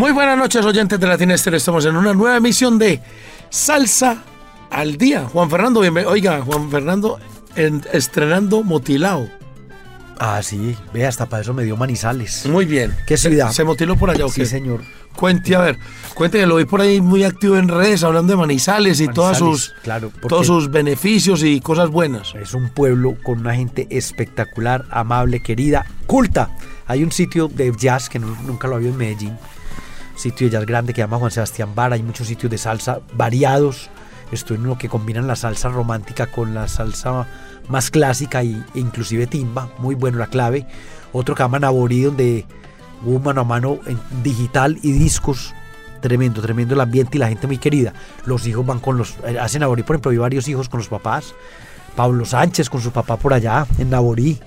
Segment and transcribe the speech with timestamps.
[0.00, 1.58] Muy buenas noches, oyentes de Latina Estéreo.
[1.58, 3.02] Estamos en una nueva emisión de
[3.50, 4.22] Salsa
[4.70, 5.26] al Día.
[5.30, 6.10] Juan Fernando, bienvenido.
[6.10, 7.18] Oiga, Juan Fernando,
[7.54, 9.28] en- estrenando Motilao.
[10.18, 12.46] Ah, sí, ve, hasta para eso me dio manizales.
[12.46, 12.96] Muy bien.
[13.06, 13.52] ¿Qué ciudad?
[13.52, 14.46] ¿Se motiló por allá o Sí, qué?
[14.46, 14.80] señor.
[15.14, 15.76] Cuente, a ver,
[16.14, 19.38] cuente que lo vi por ahí muy activo en redes, hablando de Manizales y todas
[19.42, 22.34] Manizales, sus, claro, todos sus beneficios y cosas buenas.
[22.40, 26.56] Es un pueblo con una gente espectacular, amable, querida, culta.
[26.86, 29.36] Hay un sitio de jazz que nu- nunca lo había en Medellín.
[30.20, 31.94] Sitio de jazz grande que llama Juan Sebastián Vara.
[31.94, 33.88] Hay muchos sitios de salsa variados.
[34.30, 37.26] Estoy en uno que combinan la salsa romántica con la salsa
[37.70, 39.70] más clásica y, e inclusive timba.
[39.78, 40.66] Muy bueno la clave.
[41.14, 42.44] Otro que llama Naborí donde
[43.02, 45.54] hubo mano a mano en digital y discos.
[46.02, 47.94] Tremendo, tremendo el ambiente y la gente muy querida.
[48.26, 49.14] Los hijos van con los...
[49.26, 51.34] eh, Hacen Naborí, por ejemplo, hay varios hijos con los papás.
[51.96, 54.38] Pablo Sánchez con su papá por allá en Naborí.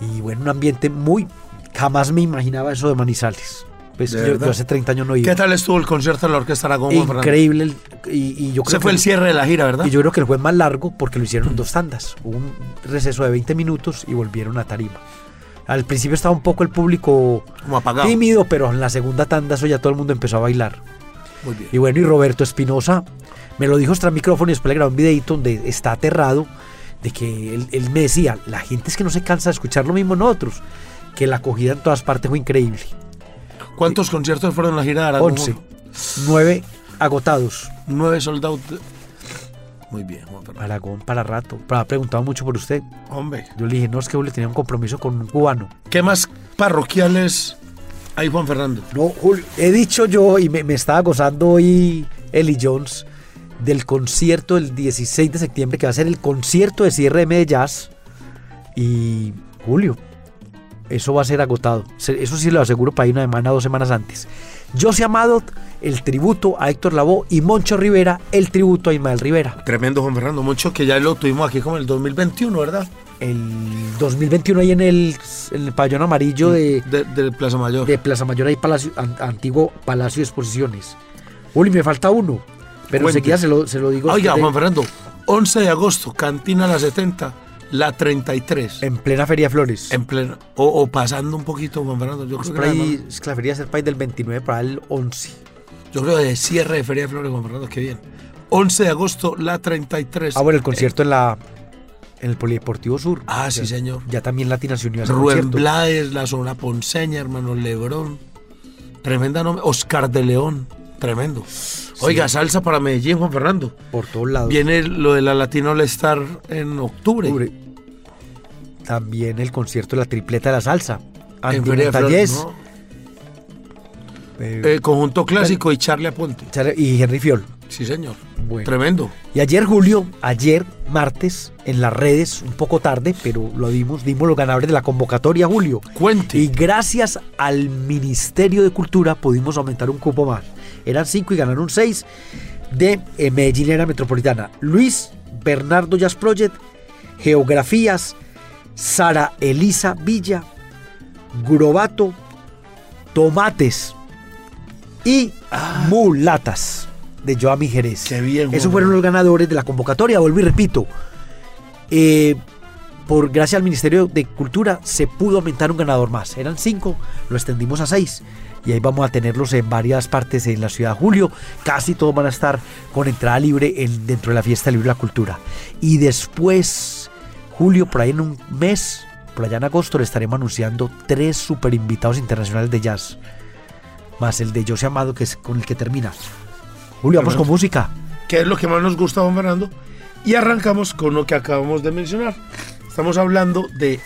[0.00, 1.28] Y bueno, un ambiente muy...
[1.74, 3.66] Jamás me imaginaba eso de Manizales.
[3.98, 5.28] Pues ¿De yo, hace 30 años no iba.
[5.28, 6.92] ¿Qué tal estuvo el concierto de la Orquesta Aragón?
[6.94, 7.64] Increíble.
[7.64, 7.76] el-
[8.10, 9.84] y, y yo creo fue que- el cierre de la gira, ¿verdad?
[9.86, 12.14] y yo creo que el fue más largo porque lo hicieron en dos tandas.
[12.24, 12.52] Hubo un
[12.84, 14.94] receso de 20 minutos y volvieron a tarima.
[15.66, 18.08] Al principio estaba un poco el público Como apagado.
[18.08, 20.76] tímido, pero en la segunda tanda eso ya todo el mundo empezó a bailar.
[21.44, 21.68] Muy bien.
[21.72, 23.04] Y bueno, y Roberto Espinosa
[23.58, 26.46] me lo dijo tras micrófono y después le grabó un videito donde está aterrado
[27.02, 29.86] de que él, él me decía, la gente es que no se cansa de escuchar
[29.86, 30.62] lo mismo nosotros,
[31.16, 32.78] que la acogida en todas partes fue increíble.
[33.78, 35.32] ¿Cuántos conciertos fueron en la gira de Aragón?
[35.32, 35.54] 11,
[36.26, 36.62] 9
[36.98, 37.70] agotados.
[37.86, 38.60] Nueve soldados.
[39.90, 40.64] Muy bien, Juan Fernando.
[40.64, 41.58] Aragón para rato.
[41.66, 42.82] Pero ha preguntado mucho por usted.
[43.08, 45.68] Hombre, Yo le dije, no, es que Julio tenía un compromiso con un cubano.
[45.88, 47.56] ¿qué más parroquiales
[48.16, 48.82] hay, Juan Fernando?
[48.94, 53.06] No, Julio, he dicho yo y me, me estaba gozando hoy Eli Jones
[53.64, 57.26] del concierto del 16 de septiembre que va a ser el concierto de cierre de
[57.26, 57.58] Medellín.
[58.76, 59.32] Y
[59.64, 59.96] Julio,
[60.90, 61.84] eso va a ser agotado.
[61.98, 64.28] Eso sí lo aseguro para ir una semana, dos semanas antes.
[64.80, 65.42] José Amado,
[65.80, 69.62] el tributo a Héctor Lavoe y Moncho Rivera, el tributo a Ismael Rivera.
[69.64, 70.42] Tremendo, Juan Fernando.
[70.42, 72.86] Mucho que ya lo tuvimos aquí como en el 2021, ¿verdad?
[73.20, 73.40] El
[73.98, 75.16] 2021 ahí en el,
[75.52, 77.86] en el pabellón amarillo de, De, de Plaza Mayor.
[77.86, 80.96] de Plaza Mayor, ahí Palacio, an- antiguo Palacio de Exposiciones.
[81.54, 82.40] Uli, me falta uno,
[82.90, 83.18] pero Cuente.
[83.18, 84.12] enseguida se lo, se lo digo.
[84.12, 84.84] Oiga, Juan Fernando,
[85.26, 87.32] 11 de agosto, Cantina La 70,
[87.70, 88.82] La 33.
[88.82, 89.92] En plena Feria Flores.
[89.92, 90.38] En pleno.
[90.56, 92.26] O, o pasando un poquito, Juan Fernando.
[92.26, 94.80] Yo creo, que ahí, es que la feria es el país del 29 para el
[94.88, 95.30] 11.
[95.92, 98.00] yo creo de cierre de Feria de Flores, Juan Fernando, qué bien.
[98.50, 100.36] 11 de agosto, La 33.
[100.36, 101.36] Ah, bueno, el concierto en la
[102.20, 103.22] en el Polideportivo Sur.
[103.26, 104.02] Ah, sí, señor.
[104.08, 105.50] Ya también Latina se unió a ese Rubén.
[105.50, 108.18] Blades, La Zona Ponceña, hermano Lebrón.
[109.02, 109.62] Tremenda nombre.
[109.64, 110.66] Oscar de León.
[110.98, 111.44] Tremendo.
[112.00, 113.74] Oiga, salsa para Medellín, Juan Fernando.
[113.90, 114.48] Por todos lados.
[114.48, 117.28] Viene lo de la Latino All Star en octubre.
[117.28, 117.52] Octubre.
[118.84, 121.00] También el concierto de la tripleta de la salsa.
[121.42, 122.52] En Andy Flores, Montañez, ¿no?
[124.40, 126.46] eh, Eh, conjunto clásico y Charlie Aponte.
[126.76, 127.44] Y Henry Fiol.
[127.68, 128.14] Sí, señor.
[128.48, 128.64] Bueno.
[128.64, 129.10] Tremendo.
[129.34, 134.26] Y ayer, Julio, ayer, martes, en las redes, un poco tarde, pero lo dimos, dimos
[134.26, 135.82] los ganadores de la convocatoria, Julio.
[135.92, 136.38] Cuente.
[136.38, 140.42] Y gracias al Ministerio de Cultura pudimos aumentar un cupo más.
[140.88, 142.04] Eran cinco y ganaron seis
[142.72, 144.50] de eh, Medellín Era Metropolitana.
[144.60, 145.10] Luis
[145.44, 146.54] Bernardo Jazz Project,
[147.20, 148.16] Geografías,
[148.74, 150.42] Sara Elisa Villa,
[151.46, 152.12] Grobato,
[153.12, 153.94] Tomates
[155.04, 155.32] y
[155.88, 156.88] Mulatas
[157.24, 158.04] de Joami Jerez.
[158.08, 160.18] Qué bien, Esos fueron los ganadores de la convocatoria.
[160.20, 160.86] Vuelvo y repito.
[161.90, 162.36] eh,
[163.08, 166.36] por gracias al Ministerio de Cultura se pudo aumentar un ganador más.
[166.38, 166.94] Eran cinco,
[167.28, 168.22] lo extendimos a seis.
[168.66, 170.94] Y ahí vamos a tenerlos en varias partes en la ciudad.
[170.96, 171.30] Julio,
[171.64, 172.58] casi todos van a estar
[172.92, 175.38] con entrada libre en- dentro de la fiesta libre de la cultura.
[175.80, 177.10] Y después,
[177.52, 181.72] Julio, por ahí en un mes, por allá en agosto, le estaremos anunciando tres super
[181.72, 183.16] invitados internacionales de jazz.
[184.20, 186.12] Más el de José Amado, que es con el que termina.
[187.00, 187.88] Julio, vamos con música.
[188.26, 189.70] ¿Qué es lo que más nos gusta, Juan Fernando?
[190.24, 192.34] Y arrancamos con lo que acabamos de mencionar.
[192.98, 194.00] Estamos hablando de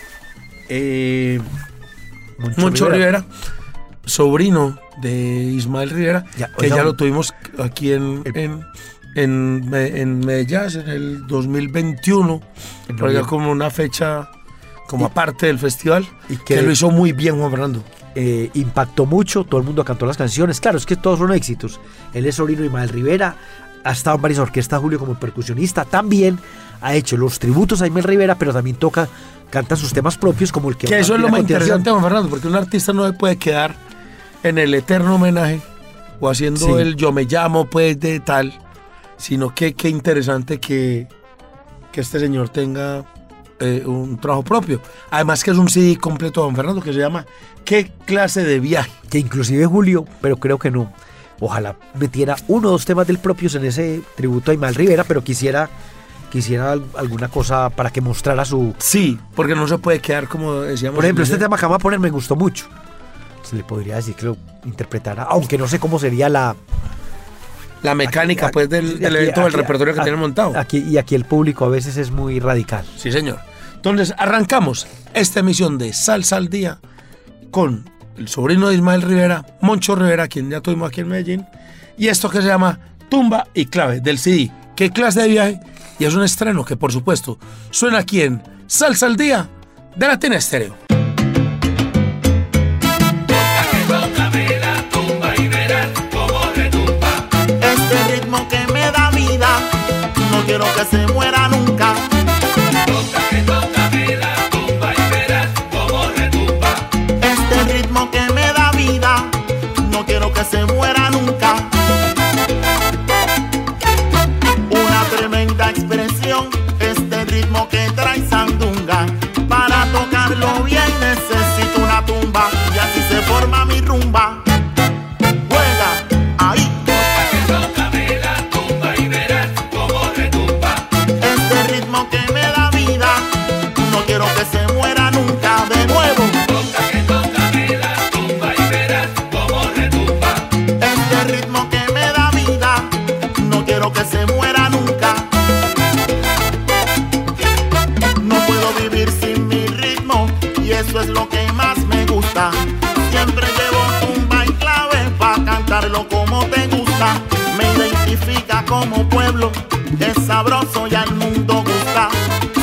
[0.69, 1.41] eh,
[2.59, 3.25] Moncho Rivera.
[4.05, 8.65] sobrino de Ismael Rivera, Ya, que ya lo tuvimos aquí en, el- en,
[9.15, 12.43] en, Me- en Medellín en el 2021,
[12.91, 13.23] En por allá noviembre.
[13.31, 14.29] como una fecha
[14.89, 17.83] como aparte del festival, y que, que- lo hizo muy bien Juan Fernando.
[18.15, 20.61] eh, impactó mucho, todo el mundo cantó las canciones.
[20.61, 21.81] Claro, es que todos son éxitos.
[22.13, 23.37] Él es sobrino de Ismael Rivera,
[23.85, 25.87] ha estado en varias orquestas, Julio, como percusionista.
[25.87, 26.39] También
[26.83, 29.09] ha hecho los tributos a Ismael Rivera, pero también toca,
[29.51, 32.29] canta sus temas propios, como el que Que eso es lo más interesante, Juan Fernando,
[32.29, 33.75] porque un artista no se puede quedar
[34.43, 35.61] en el eterno homenaje
[36.21, 36.73] o haciendo Sí.
[36.73, 38.53] el yo me llamo, pues, de tal,
[39.17, 41.07] sino que qué interesante que,
[41.93, 43.05] que este señor tenga
[43.61, 44.81] eh, un trabajo propio.
[45.11, 47.25] Además que es un CD completo, Juan Fernando, que se llama
[47.65, 48.91] ¿Qué clase de viaje?
[49.09, 50.93] Que inclusive Julio, pero creo que no.
[51.39, 55.23] Ojalá metiera uno o dos temas del propios en ese tributo a Ismael Rivera, pero
[55.23, 55.71] quisiera,
[56.33, 60.63] quisiera al- alguna cosa para que mostrara su, Sí, porque no se puede quedar como
[60.63, 60.97] decíamos.
[60.97, 62.67] Por ejemplo, este tema que vamos a poner me gustó mucho.
[63.43, 66.57] Se le podría decir que lo interpretara, aunque no sé cómo sería la...
[67.83, 70.57] La mecánica, aquí- pues, del, del aquí- evento, del repertorio que tienen montado.
[70.57, 72.85] Aquí, y aquí el público a veces es muy radical.
[72.97, 73.39] Sí, señor.
[73.75, 76.79] Entonces, arrancamos esta emisión de Salsa al Día
[77.51, 81.47] con el sobrino de Ismael Rivera, Moncho Rivera, quien ya tuvimos aquí en Medellín,
[81.99, 82.79] y esto que se llama
[83.11, 84.53] Tumba y Clave del CD.
[84.77, 85.61] ¿Qué clase de viaje?
[85.99, 87.39] Y es un estreno que, por supuesto,
[87.71, 89.49] suena aquí en Salsa al Día
[89.95, 90.75] de Latina Estéreo.
[97.61, 99.49] Este ritmo que me da vida,
[100.31, 101.95] no quiero que se muera nunca.
[107.23, 109.31] Este ritmo que me da vida,
[109.91, 111.32] no quiero que se muera nunca.
[157.57, 159.51] Me identifica como pueblo,
[159.99, 162.09] es sabroso y al mundo gusta.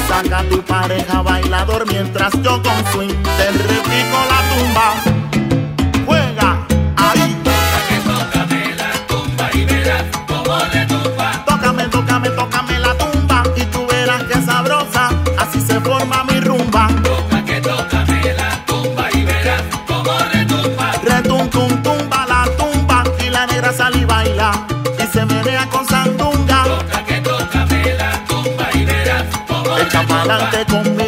[0.07, 5.08] Saca a tu pareja bailador mientras yo con swing te repico la tumba.
[30.19, 30.98] Pa'lante con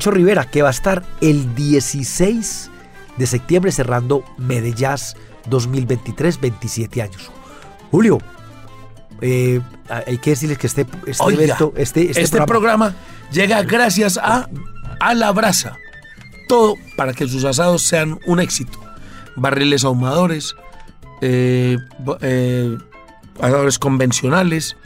[0.00, 2.70] Mucho Rivera, que va a estar el 16
[3.18, 4.96] de septiembre cerrando Medellín
[5.44, 7.30] 2023, 27 años.
[7.90, 8.16] Julio,
[9.20, 12.94] eh, hay que decirles que este, este Oiga, evento, este, este este, programa- programa,
[13.30, 14.48] llega gracias a
[15.00, 15.76] A la Brasa.
[16.48, 18.80] Todo para que sus asados sean un éxito.
[19.36, 20.56] Barriles ahumadores,
[21.20, 21.76] eh,
[22.22, 22.78] eh,
[23.38, 24.78] asadores convencionales,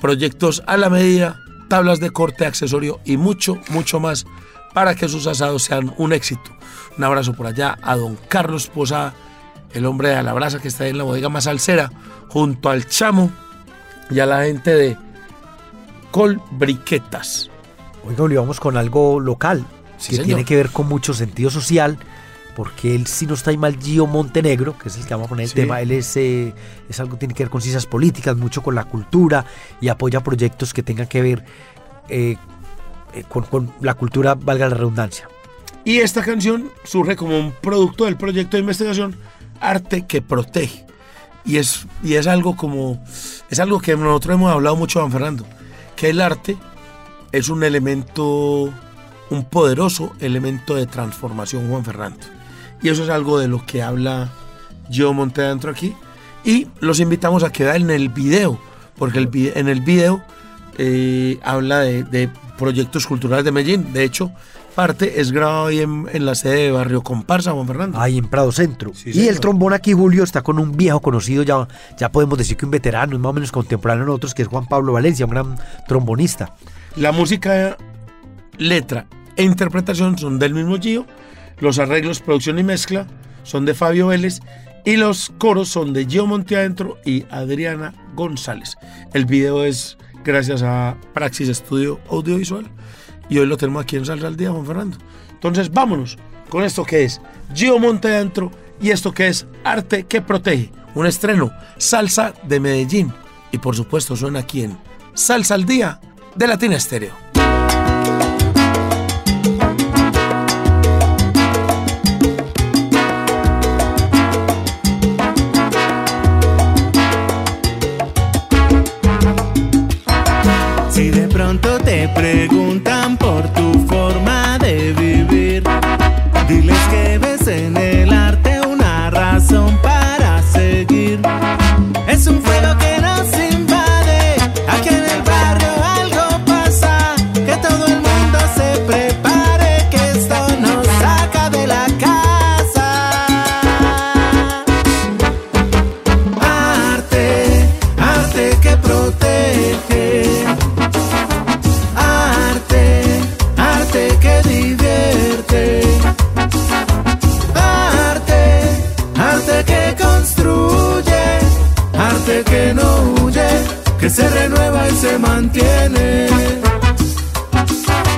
[0.00, 4.26] proyectos a la medida, tablas de corte, accesorio y mucho, mucho más
[4.74, 6.50] para que sus asados sean un éxito.
[6.98, 9.14] Un abrazo por allá a don Carlos Posada,
[9.72, 11.90] el hombre de la Brasa que está ahí en la bodega más alcera,
[12.28, 13.30] junto al chamo
[14.10, 14.96] y a la gente de
[16.10, 17.50] Colbriquetas.
[18.06, 19.64] Oiga, Julio, vamos con algo local,
[19.98, 20.26] Sí, que señor.
[20.26, 21.98] tiene que ver con mucho sentido social,
[22.56, 25.28] porque él, si no está ahí mal, Gio Montenegro, que es el que vamos a
[25.28, 25.54] poner el Sí.
[25.56, 26.54] tema, él es, eh,
[26.88, 29.44] es algo que tiene que ver con ciencias políticas, mucho con la cultura
[29.80, 31.44] y apoya proyectos que tengan que ver
[32.08, 32.36] eh,
[33.12, 35.28] eh, con, con la cultura, valga la redundancia.
[35.84, 39.14] Y esta canción surge como un producto del proyecto de investigación
[39.60, 40.84] Arte que Protege.
[41.44, 43.00] Y es, y es algo como.
[43.50, 45.46] Es algo que nosotros hemos hablado mucho, Juan Fernando.
[45.94, 46.56] Que el arte
[47.32, 48.72] es un elemento.
[49.30, 52.18] Un poderoso elemento de transformación, Juan Fernando.
[52.82, 54.30] Y eso es algo de lo que habla
[54.90, 55.94] yo monté adentro aquí.
[56.44, 58.58] Y los invitamos a quedar en el video.
[58.96, 60.22] Porque el, en el video
[60.78, 63.92] eh, habla de, de proyectos culturales de Medellín.
[63.92, 64.32] De hecho,
[64.74, 67.98] parte es grabado ahí en, en la sede de Barrio Comparsa, Juan Fernando.
[67.98, 68.92] Ahí en Prado Centro.
[68.94, 69.28] Sí, y señor.
[69.30, 71.66] el trombón aquí, Julio, está con un viejo conocido, ya,
[71.98, 74.48] ya podemos decir que un veterano, y más o menos contemporáneo a nosotros, que es
[74.48, 75.56] Juan Pablo Valencia, un gran
[75.88, 76.54] trombonista.
[76.96, 77.76] La música,
[78.58, 79.06] letra
[79.36, 81.06] e interpretación son del mismo Gio.
[81.58, 83.06] Los arreglos, producción y mezcla
[83.42, 84.40] son de Fabio Vélez.
[84.84, 88.76] Y los coros son de Gio Monteadentro y Adriana González.
[89.14, 92.66] El video es gracias a Praxis Estudio Audiovisual.
[93.28, 94.98] Y hoy lo tenemos aquí en Salsa al Día, Juan Fernando.
[95.32, 97.20] Entonces vámonos con esto que es
[97.52, 100.70] Gio Monteadentro y esto que es Arte que Protege.
[100.94, 103.12] Un estreno, Salsa de Medellín.
[103.50, 104.78] Y por supuesto suena aquí en
[105.14, 106.00] Salsa al Día
[106.36, 107.25] de Latina Estéreo.
[122.14, 125.62] Preguntan por tu forma de vivir,
[126.48, 127.25] diles que
[163.98, 166.26] que se renueva y se mantiene.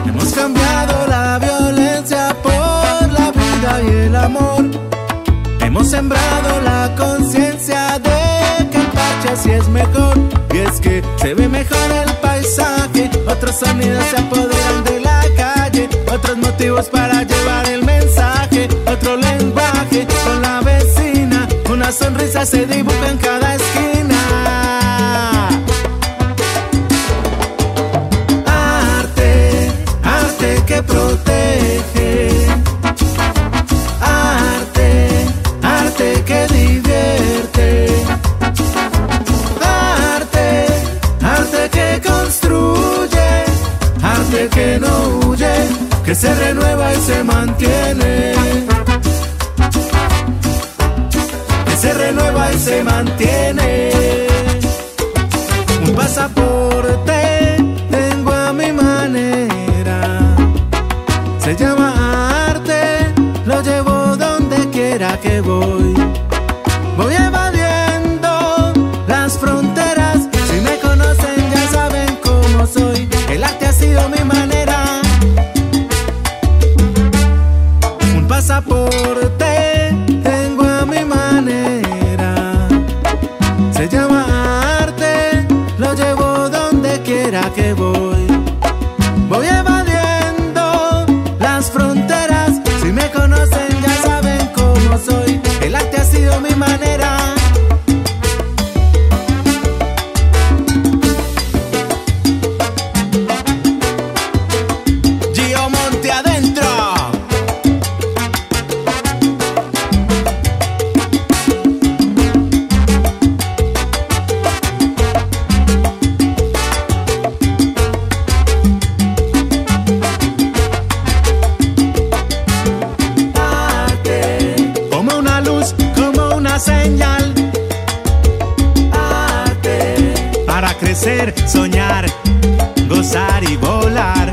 [0.06, 4.64] Hemos cambiado la violencia por la vida y el amor.
[5.61, 10.16] Hemos sembrado la conciencia de que el parche así es mejor.
[10.52, 13.11] Y es que se ve mejor el paisaje.
[13.26, 15.88] Otros sonidos se apoderan de la calle.
[16.12, 18.68] Otros motivos para llevar el mensaje.
[18.87, 21.49] Otro lenguaje con la vecina.
[21.70, 23.48] Una sonrisa se dibuja en cada
[46.18, 48.34] se renueva y se mantiene.
[51.80, 53.90] Se renueva y se mantiene.
[55.87, 57.56] Un pasaporte
[57.90, 60.00] tengo a mi manera.
[61.38, 63.14] Se llama arte,
[63.46, 65.40] lo llevo donde quiera que.
[65.40, 65.88] Voy
[133.42, 134.27] y volar.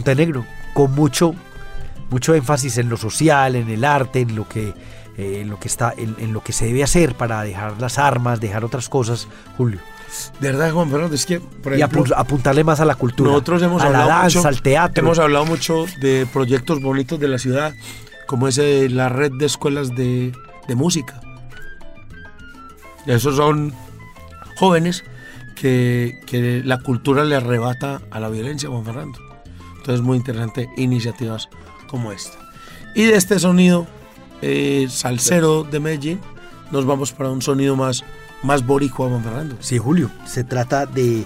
[0.00, 1.34] Montenegro, con mucho,
[2.08, 4.72] mucho énfasis en lo social, en el arte, en lo que,
[5.18, 7.98] eh, en lo que está, en, en lo que se debe hacer para dejar las
[7.98, 9.28] armas, dejar otras cosas,
[9.58, 9.78] Julio.
[10.40, 13.62] De verdad, Juan Fernando, es que, por y ejemplo, apuntarle más a la cultura, nosotros
[13.62, 15.04] hemos a la danza, mucho, al teatro.
[15.04, 17.74] Hemos hablado mucho de proyectos bonitos de la ciudad,
[18.26, 20.32] como ese la red de escuelas de,
[20.66, 21.20] de música.
[23.06, 23.74] Esos son
[24.56, 25.04] jóvenes
[25.54, 29.29] que, que la cultura le arrebata a la violencia, Juan Fernando.
[29.90, 31.48] Entonces, muy interesante iniciativas
[31.88, 32.38] como esta.
[32.94, 33.88] Y de este sonido
[34.40, 36.20] eh, salsero de Medellín,
[36.70, 38.04] nos vamos para un sonido más,
[38.44, 39.56] más boricua, Juan Fernando.
[39.58, 40.08] Sí, Julio.
[40.26, 41.24] Se trata de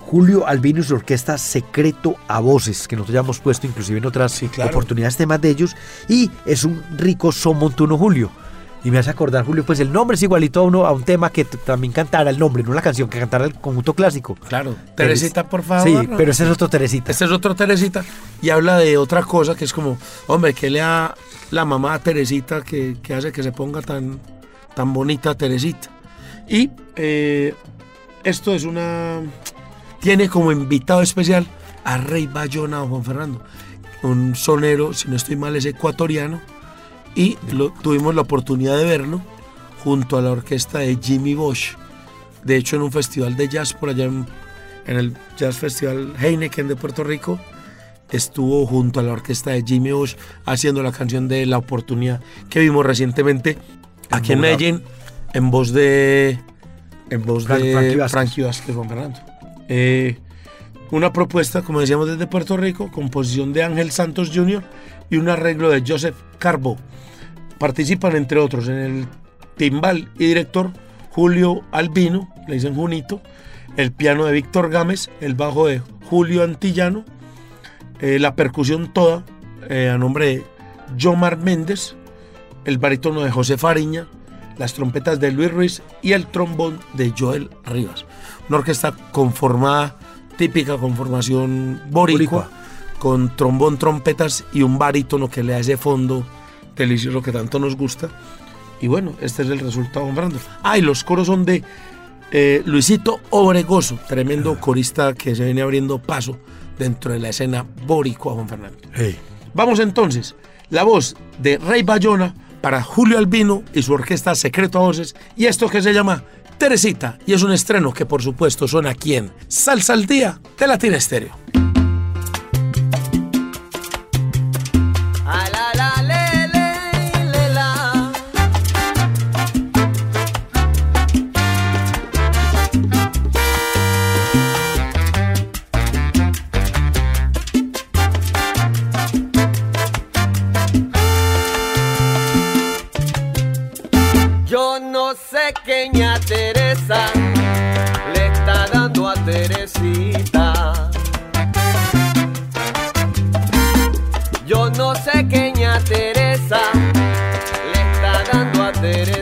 [0.00, 4.06] Julio Albino y su orquesta Secreto a Voces, que nosotros ya hemos puesto inclusive en
[4.06, 4.70] otras claro.
[4.70, 5.76] oportunidades temas de ellos.
[6.08, 8.32] Y es un rico son montuno, Julio.
[8.82, 11.30] Y me hace acordar, Julio, pues el nombre es igualito a uno a un tema
[11.30, 14.34] que también cantara el nombre, no la canción, que cantara el conjunto clásico.
[14.34, 14.74] Claro.
[14.94, 15.86] Teresita, por favor.
[15.86, 17.10] Sí, pero ese es otro Teresita.
[17.10, 18.02] Este es otro Teresita
[18.40, 21.14] y habla de otra cosa que es como, hombre, que le da
[21.50, 24.18] la mamá a Teresita que, que hace que se ponga tan,
[24.74, 25.90] tan bonita Teresita.
[26.48, 27.54] Y eh,
[28.24, 29.20] esto es una.
[30.00, 31.46] Tiene como invitado especial
[31.84, 33.42] a Rey Bayona, Juan Fernando,
[34.02, 36.40] un sonero, si no estoy mal, es ecuatoriano.
[37.14, 39.20] Y lo, tuvimos la oportunidad de verlo
[39.82, 41.76] junto a la orquesta de Jimmy Bosch.
[42.44, 44.26] De hecho, en un festival de jazz por allá en,
[44.86, 47.38] en el Jazz Festival Heineken de Puerto Rico,
[48.10, 52.60] estuvo junto a la orquesta de Jimmy Bosch haciendo la canción de La Oportunidad que
[52.60, 53.58] vimos recientemente
[54.10, 54.56] aquí en Bogotá.
[54.58, 54.82] Medellín,
[55.34, 56.38] en voz de
[57.10, 58.12] en voz de Frankie Vázquez.
[58.12, 59.18] Frankie Vázquez Juan Fernando.
[59.68, 60.18] Eh,
[60.90, 64.62] una propuesta, como decíamos, desde Puerto Rico, composición de Ángel Santos Jr.
[65.10, 66.76] y un arreglo de Joseph Carbo.
[67.58, 69.06] Participan, entre otros, en el
[69.56, 70.70] timbal y director
[71.10, 73.20] Julio Albino, le dicen Junito,
[73.76, 77.04] el piano de Víctor Gámez, el bajo de Julio Antillano,
[78.00, 79.24] eh, la percusión toda
[79.68, 80.44] eh, a nombre de
[80.98, 81.94] Jomar Méndez,
[82.64, 84.06] el barítono de José Fariña,
[84.56, 88.04] las trompetas de Luis Ruiz y el trombón de Joel Rivas.
[88.48, 89.96] Una orquesta conformada,
[90.36, 92.59] típica conformación boricua, Boricua.
[93.00, 96.22] Con trombón, trompetas y un barítono que le ese fondo
[96.76, 98.08] delicioso que tanto nos gusta.
[98.80, 100.38] Y bueno, este es el resultado, Juan Fernando.
[100.62, 101.64] Ah, y los coros son de
[102.30, 106.38] eh, Luisito Obregoso, tremendo corista que se viene abriendo paso
[106.78, 108.78] dentro de la escena boricua, Juan Fernando.
[109.54, 110.36] Vamos entonces,
[110.68, 115.46] la voz de Rey Bayona para Julio Albino y su orquesta Secreto a Voces, y
[115.46, 116.22] esto que se llama
[116.58, 120.66] Teresita, y es un estreno que por supuesto suena aquí en Salsa al Día de
[120.66, 121.69] Latina Estéreo.
[145.10, 147.10] No sé qué ña Teresa
[148.14, 150.88] le está dando a Teresita.
[154.46, 156.60] Yo no sé qué ña Teresa
[157.72, 159.19] le está dando a Teresita.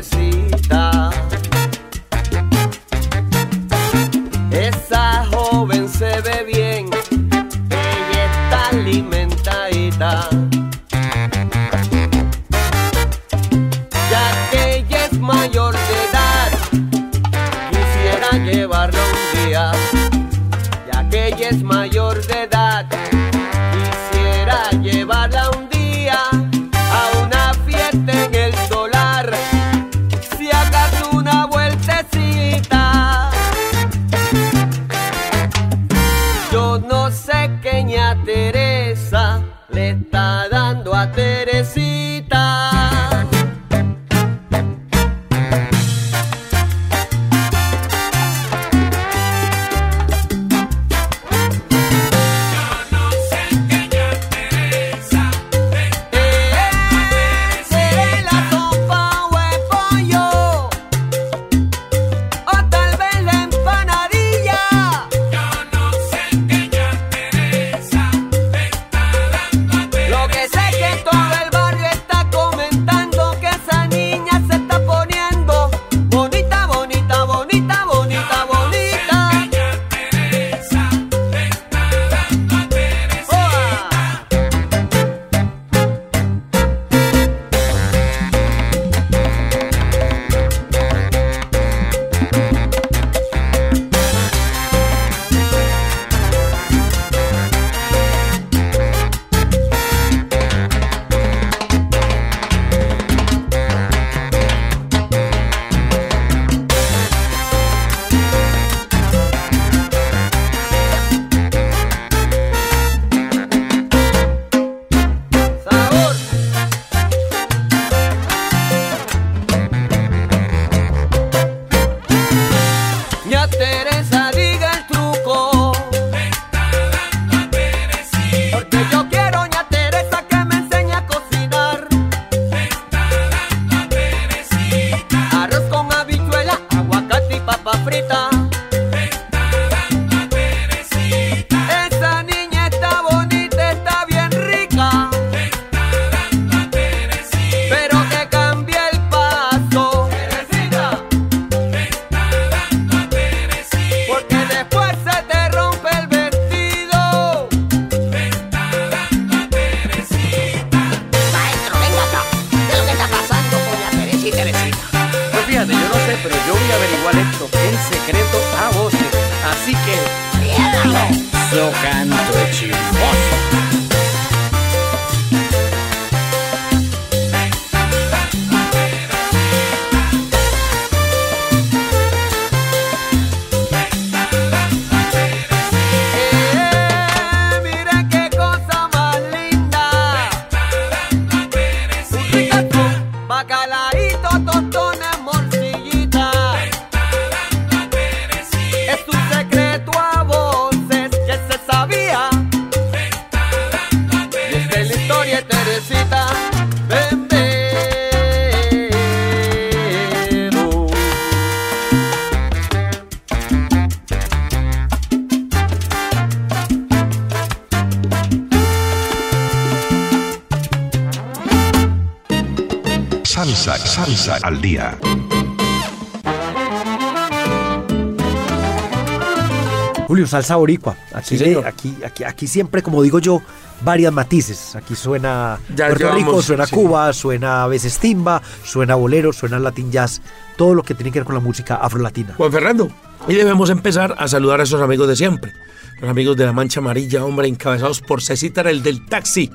[230.38, 230.96] Salsa boricua.
[231.12, 231.66] Aquí, Sí, señor.
[231.66, 233.42] aquí, aquí, aquí siempre, como digo yo,
[233.82, 234.74] varias matices.
[234.76, 236.74] Aquí suena Ya Puerto llevamos, Rico, suena sí.
[236.74, 240.20] Cuba, suena a veces timba, suena bolero, suena latin jazz,
[240.56, 242.34] todo lo que tiene que ver con la música afrolatina.
[242.36, 242.90] Juan Fernando.
[243.26, 245.52] Y debemos empezar a saludar a esos amigos de siempre.
[246.00, 249.50] Los amigos de la Mancha Amarilla, hombre, encabezados por Cecitar, el del taxi.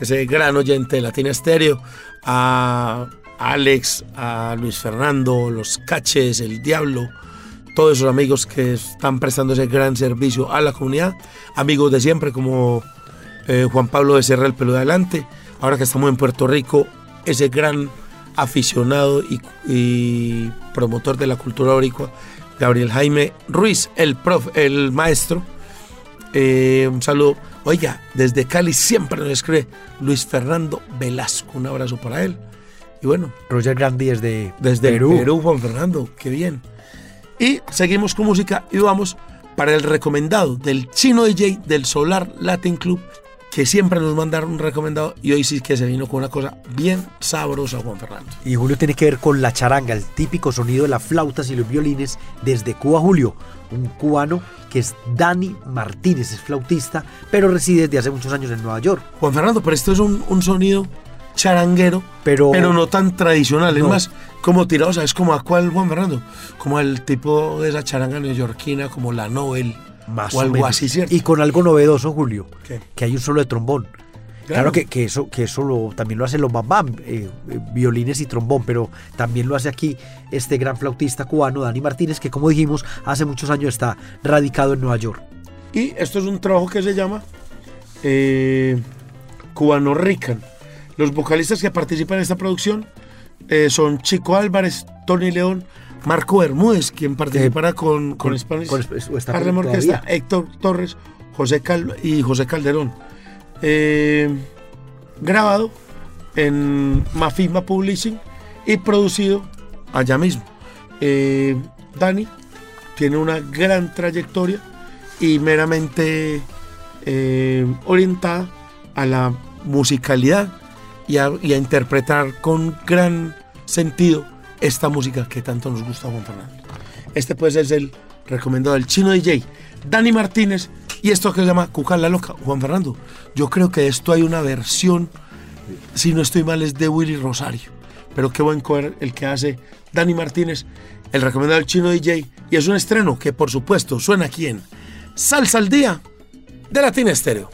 [0.00, 1.82] Ese gran oyente de Latina Estéreo.
[2.22, 3.06] A
[3.38, 7.08] Alex, a Luis Fernando, los Caches, el Diablo.
[7.74, 11.14] Todos esos amigos que están prestando ese gran servicio a la comunidad.
[11.54, 12.82] Amigos de siempre como
[13.46, 15.26] eh, Juan Pablo de Serra, el pelo de adelante.
[15.60, 16.86] Ahora que estamos en Puerto Rico,
[17.24, 17.90] ese gran
[18.36, 22.10] aficionado y, y promotor de la cultura boricua,
[22.58, 25.42] Gabriel Jaime Ruiz, el prof, el maestro.
[26.32, 27.36] Eh, un saludo.
[27.64, 29.66] Oiga, desde Cali siempre nos escribe
[30.00, 31.52] Luis Fernando Velasco.
[31.54, 32.36] Un abrazo para él.
[33.02, 35.16] Y bueno, Roger Grandi desde, desde Perú.
[35.16, 35.40] Perú.
[35.40, 36.60] Juan Fernando, qué bien.
[37.40, 39.16] Y seguimos con música y vamos
[39.56, 43.00] para el recomendado del chino DJ del Solar Latin Club,
[43.50, 46.58] que siempre nos mandaron un recomendado y hoy sí que se vino con una cosa
[46.76, 48.30] bien sabrosa, Juan Fernando.
[48.44, 51.56] Y Julio tiene que ver con la charanga, el típico sonido de las flautas y
[51.56, 53.34] los violines desde Cuba, Julio.
[53.70, 58.62] Un cubano que es Dani Martínez, es flautista, pero reside desde hace muchos años en
[58.62, 59.02] Nueva York.
[59.18, 60.86] Juan Fernando, pero esto es un, un sonido
[61.34, 63.76] charanguero, Pero, pero no tan tradicional.
[63.76, 64.10] Es más,
[64.42, 65.14] como tirado, ¿sabes?
[65.14, 66.22] Como a cuál, Juan Fernando?
[66.58, 69.74] Como el tipo de esa charanga neoyorquina, como la Nobel
[70.06, 70.68] más o algo menos.
[70.70, 71.14] así, ¿cierto?
[71.14, 72.80] Y con algo novedoso, Julio, ¿Qué?
[72.94, 73.86] que hay un solo de trombón.
[74.46, 78.20] Claro, que, que eso, que eso lo- también lo hacen los bambam, eh, eh, violines
[78.20, 79.96] y trombón, pero también lo hace aquí
[80.32, 84.80] este gran flautista cubano, Dani Martínez, que como dijimos, hace muchos años está radicado en
[84.80, 85.22] Nueva York.
[85.72, 87.22] Y esto es un trabajo que se llama
[88.02, 88.82] eh,
[89.54, 90.40] Cubano Rican.
[90.96, 92.86] Los vocalistas que participan en esta producción
[93.48, 95.64] eh, son Chico Álvarez, Tony León,
[96.04, 98.80] Marco Bermúdez, quien participará con, con, con- Spanish con
[99.16, 99.58] está Harlem.
[99.58, 100.96] Orquesta, Héctor Torres,
[101.36, 102.92] José Cal y José Calderón.
[103.62, 104.30] Eh,
[105.20, 105.70] grabado
[106.36, 108.18] en Mafima Publishing
[108.66, 109.42] y producido
[109.92, 110.44] allá mismo.
[111.00, 111.56] Eh,
[111.98, 112.26] Dani
[112.96, 114.60] tiene una gran trayectoria
[115.18, 116.40] y meramente
[117.04, 118.48] eh, orientada
[118.94, 119.32] a la
[119.64, 120.48] musicalidad
[121.10, 124.24] y a, interpretar con gran sentido
[124.60, 126.54] esta música que tanto nos gusta a Juan Fernando.
[127.14, 127.90] Este pues es el
[128.26, 129.42] recomendado del chino DJ,
[129.88, 130.70] Dani Martínez,
[131.02, 132.34] y esto que se llama Cuca la Loca.
[132.44, 132.96] Juan Fernando,
[133.34, 135.10] yo creo que esto hay una versión,
[135.94, 137.72] si no estoy mal, es de Willy Rosario.
[138.14, 139.58] Pero qué buen cover el que hace
[139.92, 140.64] Dani Martínez,
[141.10, 144.62] el recomendado del chino DJ, y es un estreno que por supuesto suena aquí en
[145.16, 146.00] Salsa al Día
[146.70, 147.50] de Latina Estéreo.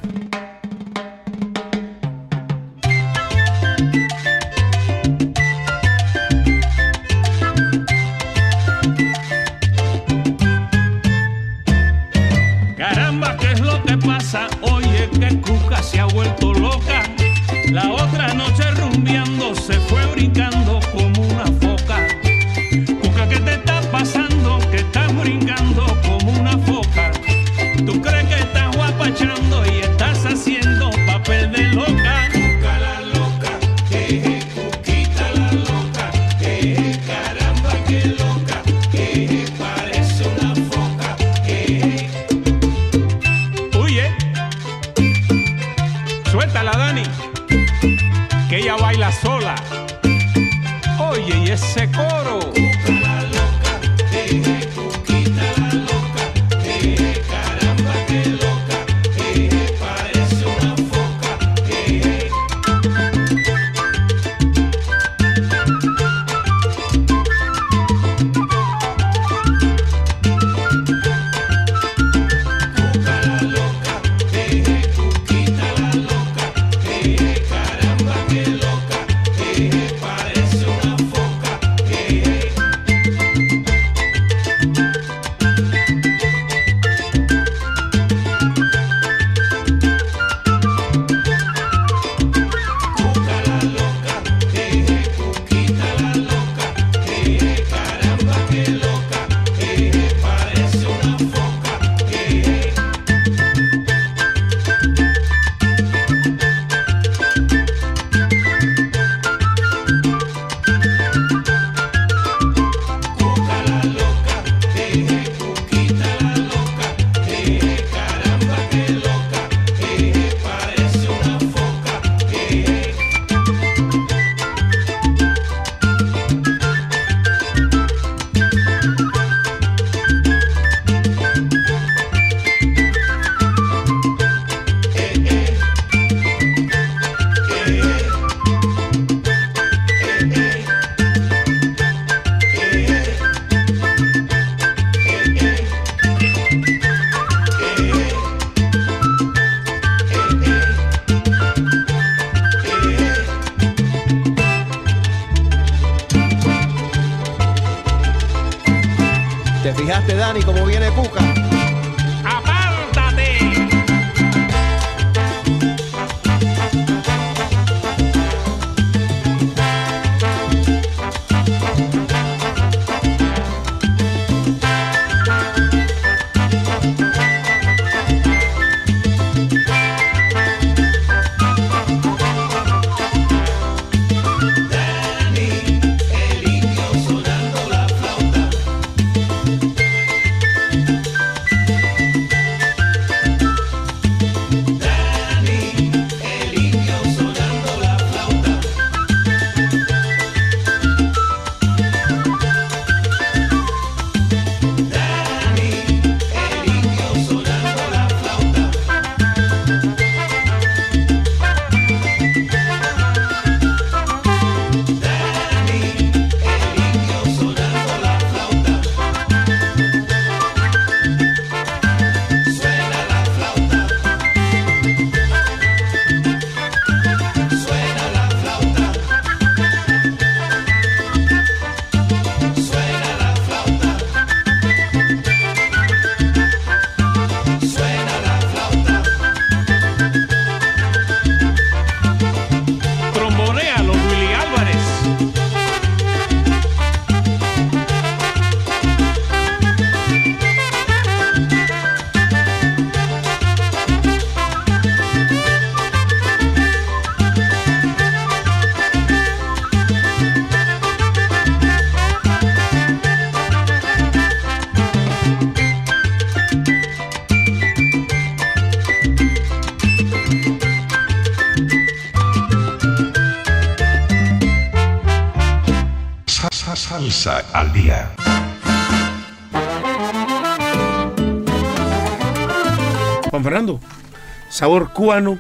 [284.97, 285.39] Cubano,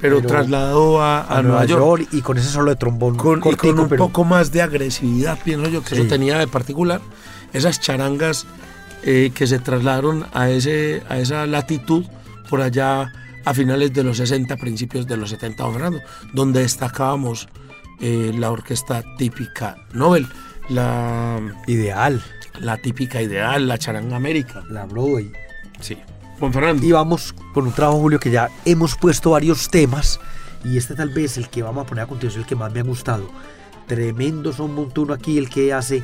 [0.00, 2.08] pero, Pero trasladado a, a a Nueva York.
[2.12, 4.62] y con ese solo de trombón con, y cortico, con un pero- poco más de
[4.62, 6.00] agresividad, pienso yo, que Sí.
[6.02, 7.00] eso tenía de particular.
[7.52, 8.46] Esas charangas
[9.04, 12.04] eh, que se trasladaron a, ese, a esa latitud
[12.50, 13.12] por allá
[13.44, 16.00] a finales de los 60, principios de los 70, don Fernando,
[16.34, 17.48] donde destacábamos
[18.00, 20.26] eh, la orquesta típica Nobel,
[20.68, 22.22] la ideal,
[22.60, 24.62] la típica ideal, la charanga América.
[24.68, 25.30] la Broadway.
[25.80, 25.96] Sí.
[26.38, 26.84] Juan Fernando.
[26.84, 30.20] Y vamos con un trabajo, Julio, que ya hemos puesto varios temas.
[30.64, 32.80] Y este tal vez el que vamos a poner a continuación, el que más me
[32.80, 33.28] ha gustado.
[33.86, 36.02] Tremendo son montuno aquí, el que hace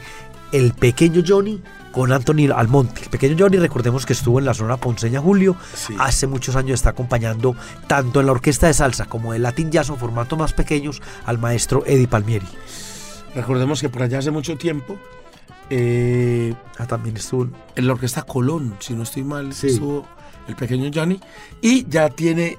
[0.52, 3.02] el pequeño Johnny con Anthony Almonte.
[3.02, 5.56] El pequeño Johnny, recordemos que estuvo en la zona ponceña Julio.
[5.98, 9.90] Hace muchos años está acompañando tanto en la orquesta de salsa como en Latin Jazz
[9.90, 12.46] en formatos más pequeños al maestro Eddie Palmieri.
[13.34, 14.96] Recordemos que por allá hace mucho tiempo
[15.70, 20.06] eh, Ah, también estuvo en la orquesta Colón, si no estoy mal, estuvo
[20.48, 21.20] el pequeño Johnny.
[21.62, 22.58] Y ya tiene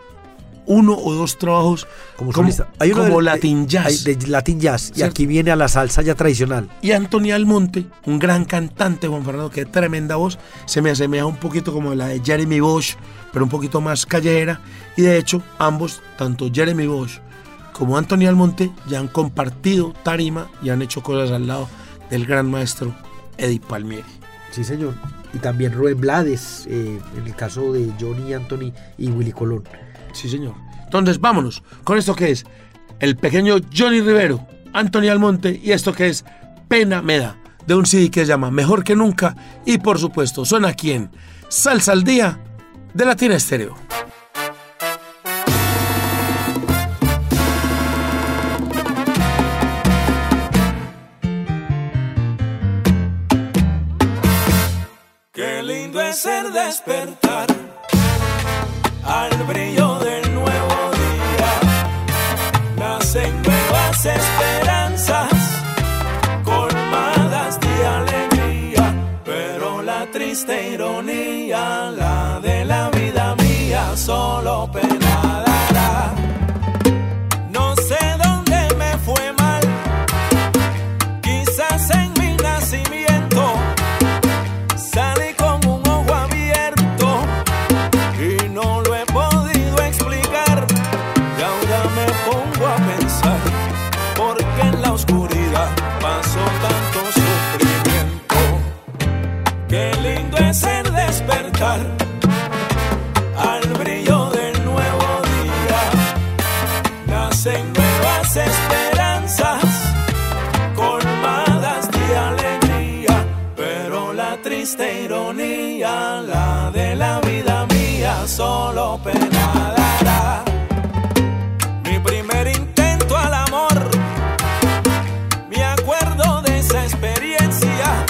[0.67, 1.85] uno o dos trabajos
[2.17, 2.49] como, como.
[2.79, 3.85] Hay uno como de- Latin de- Jazz.
[4.07, 4.89] hay de Latin Jazz.
[4.91, 5.11] Y ¿Cierto?
[5.11, 6.69] aquí viene a la salsa ya tradicional.
[6.81, 11.35] Y Anthony Almonte, un gran cantante, Juan Fernando, que tremenda voz, se me asemeja un
[11.37, 12.95] poquito como la de Jeremy Bosch,
[13.31, 14.59] pero un poquito más callejera.
[14.97, 17.19] Y de hecho, ambos, tanto Jeremy Bosch
[17.73, 21.67] como Anthony Almonte, ya han compartido tarima y han hecho cosas al lado
[22.09, 22.95] del gran maestro
[23.37, 24.05] Eddie Palmieri.
[24.51, 24.93] Sí, señor.
[25.35, 29.63] Y también Rubén Blades, eh, en el caso de Johnny Anthony y Willy Colón.
[30.13, 30.55] Sí, señor.
[30.85, 32.45] Entonces, vámonos con esto que es
[32.99, 36.23] el pequeño Johnny Rivero, Anthony Almonte y esto que es
[36.67, 40.45] Pena Me Da, de un CD que se llama Mejor que Nunca y por supuesto
[40.45, 41.11] suena aquí en
[41.49, 42.39] Salsa al Día
[42.93, 43.75] de Latina Estéreo.
[56.75, 57.47] Despertar
[59.05, 61.51] al brillo del nuevo día.
[62.77, 64.34] Nacen nuevas esperanzas
[114.77, 120.43] esta ironía, la de la vida mía solo penará.
[121.83, 123.89] Mi primer intento al amor,
[125.49, 128.05] me acuerdo de esa experiencia.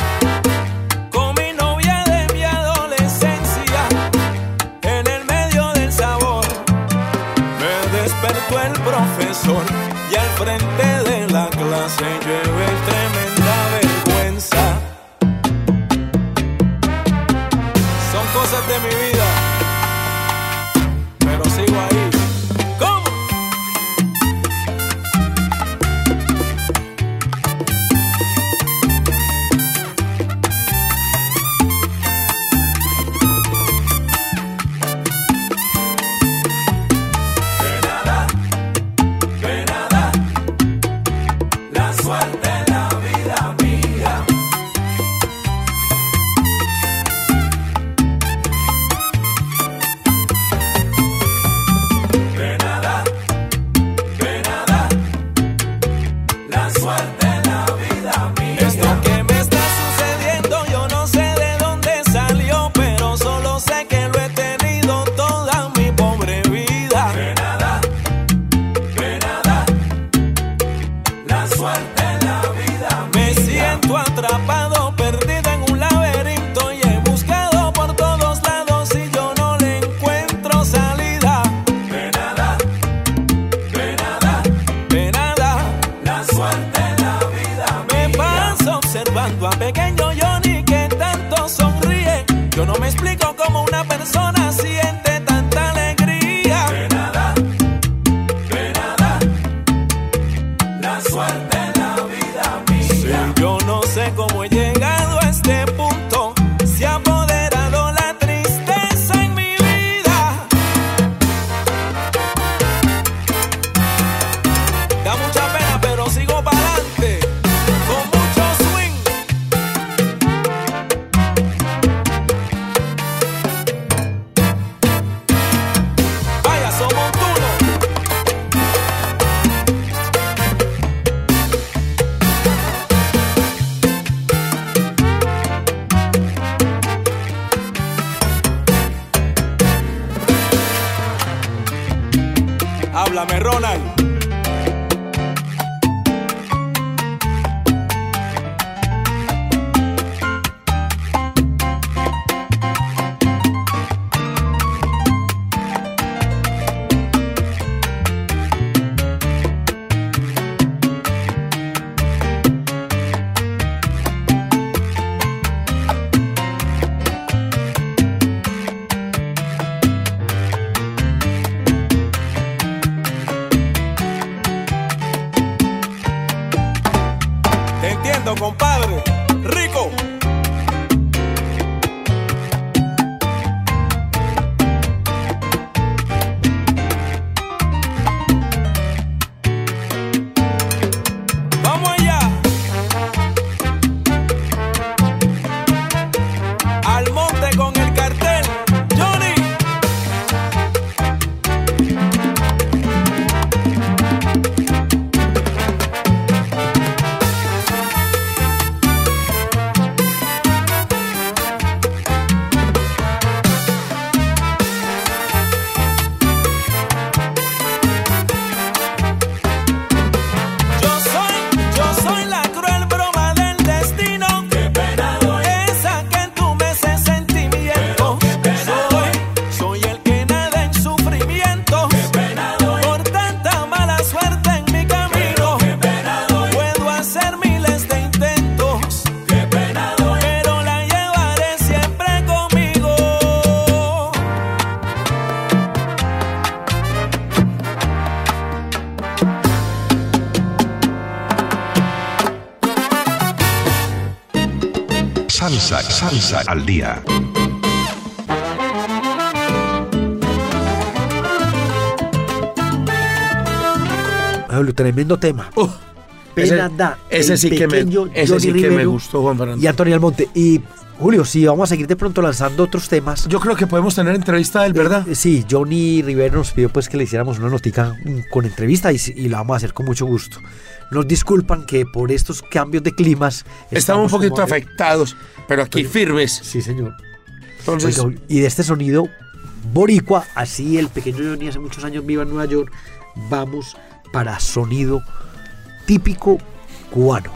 [1.11, 3.81] Con mi novia de mi adolescencia,
[4.81, 6.45] en el medio del sabor,
[7.59, 9.74] me despertó el profesor.
[89.25, 90.04] llegando a pequeño
[256.09, 257.01] Salsa al día.
[263.87, 265.49] Ah, Pablo, tremendo tema.
[265.55, 265.67] Uh,
[266.35, 269.63] Pena ese, da, ese sí que me, ese sí que me gustó, Juan Fernando.
[269.63, 270.29] Y Antonio Almonte.
[270.35, 270.61] Y
[270.97, 273.27] Julio, sí, vamos a seguir de pronto lanzando otros temas.
[273.27, 275.05] Yo creo que podemos tener entrevista del verdad.
[275.07, 278.93] Eh, sí, Johnny Rivero nos pidió pues que le hiciéramos una notica mm, con entrevista
[278.93, 280.37] y, y la vamos a hacer con mucho gusto.
[280.91, 285.17] Nos disculpan que por estos cambios de climas Estamos un poquito como- afectados,
[285.49, 286.31] pero aquí Pero- firmes.
[286.43, 286.95] Sí, señor.
[287.59, 289.09] Entonces, Oiga, y de este sonido
[289.73, 292.71] boricua, así el pequeño Johnny hace muchos años viva en Nueva York,
[293.29, 293.75] vamos
[294.13, 295.01] para sonido
[295.87, 296.37] típico
[296.91, 297.31] cubano.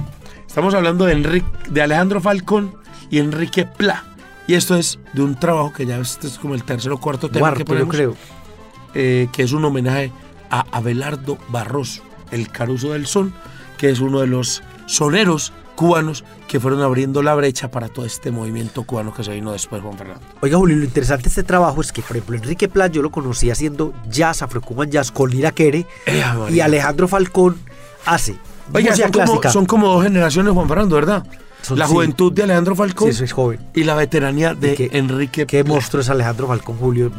[0.48, 2.79] estamos hablando de, Enrique, de Alejandro Falcón
[3.10, 4.04] y Enrique Pla.
[4.48, 7.30] Y esto es de un trabajo que ya este es como el tercer o cuarto
[7.30, 8.16] tema Cuarto, que yo ponemos, creo.
[8.96, 10.12] eh, que es un homenaje
[10.50, 12.02] a Abelardo Barroso,
[12.32, 13.34] el Caruso del Son,
[13.78, 18.32] que es uno de los soneros cubanos que fueron abriendo la brecha para todo este
[18.32, 20.22] movimiento cubano que se vino después, Juan Fernando.
[20.42, 23.12] Oiga, Julio, lo interesante de este trabajo es que, por ejemplo, Enrique Pla yo lo
[23.12, 26.60] conocí haciendo jazz, afrocuban jazz con Lira Quere Eh, y.
[26.60, 27.56] Alejandro Falcón
[28.06, 28.36] hace
[28.74, 31.24] Oiga, música son como, son como dos generaciones, Juan Fernando, ¿verdad?
[31.62, 31.94] Son- la sí.
[31.94, 33.60] juventud de Alejandro Falcón Sí, soy joven.
[33.74, 37.12] y la veteranía de que- Enrique Qué monstruo es Alejandro Falcón, Julio.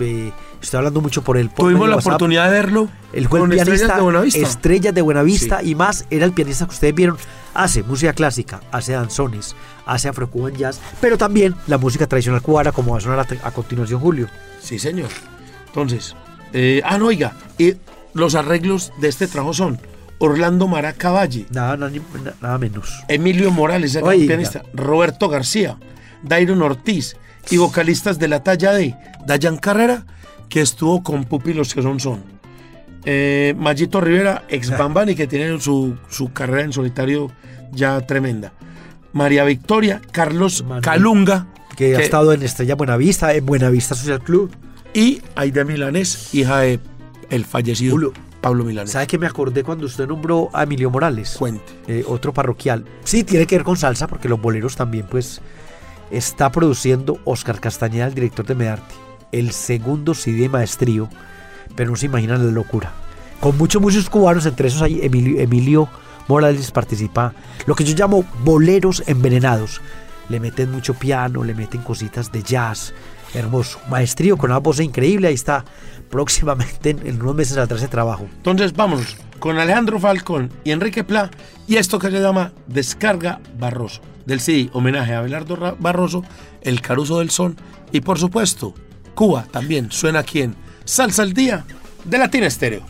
[0.62, 1.48] Estoy hablando mucho por él.
[1.48, 2.12] por Tuvimos la WhatsApp.
[2.12, 4.38] oportunidad de verlo el con pianista Estrellas de Buenavista.
[4.40, 7.16] Estrellas de Buenavista y más era el pianista que ustedes vieron.
[7.54, 12.92] Hace música clásica, hace danzones, hace afro-cuban jazz, pero también la música tradicional cubana, como
[12.92, 14.28] va a sonar a, a continuación, Julio.
[14.62, 15.08] Sí, señor.
[15.66, 16.14] Entonces,
[16.52, 17.74] eh, ah, no, oiga, y
[18.14, 19.80] los arreglos de este trabajo son
[20.20, 23.02] Orlando Maracavalli, Nada, nada, menos.
[23.08, 24.26] Emilio Morales, el Oiga.
[24.28, 25.78] pianista, Roberto García,
[26.22, 27.16] Dairon Ortiz
[27.50, 28.94] y vocalistas de la talla de
[29.26, 30.04] Dayan Carrera,
[30.50, 32.22] que estuvo con Pupilos que son son.
[33.06, 37.30] Eh, Mayito Rivera, ex Bambani, que tiene su, su carrera en solitario
[37.72, 38.52] ya tremenda.
[39.14, 41.46] María Victoria, Carlos Calunga,
[41.76, 44.54] Que, ha estado en Estrella Buenavista, en Buenavista Social Club.
[44.92, 46.78] y Aida Milanés, hija de
[47.30, 48.92] el fallecido Pablo Milanés.
[48.92, 51.36] ¿Sabe que me acordé cuando usted nombró a Emilio Morales?
[51.38, 51.72] Cuente.
[51.86, 52.84] eh, otro parroquial.
[53.04, 55.40] Sí, tiene que ver con salsa, porque los boleros también, pues,
[56.10, 58.94] está produciendo Oscar Castañeda, el director de Medarte,
[59.32, 61.08] el segundo CD de maestrío,
[61.76, 62.92] pero no se imaginan la locura.
[63.40, 65.88] Con muchos músicos cubanos, entre esos hay Emilio, Emilio
[66.28, 67.32] Morales participa,
[67.66, 69.80] lo que yo llamo boleros envenenados.
[70.28, 72.92] Le meten mucho piano, le meten cositas de jazz,
[73.34, 73.80] hermoso.
[73.88, 75.64] Maestrío con una voz increíble, ahí está.
[76.10, 78.26] Próximamente, en, unos meses saldrá ese trabajo.
[78.36, 81.30] Entonces vámonos con Alejandro Falcón y Enrique Pla
[81.66, 84.00] y esto que se llama Descarga Barroso.
[84.26, 86.22] Del CD, homenaje a Abelardo Ra- Barroso,
[86.62, 87.56] El Caruso del Son
[87.92, 88.74] y por supuesto,
[89.14, 90.54] Cuba también suena aquí en
[90.84, 91.64] Salsa al Día
[92.04, 92.82] de Latina Estéreo.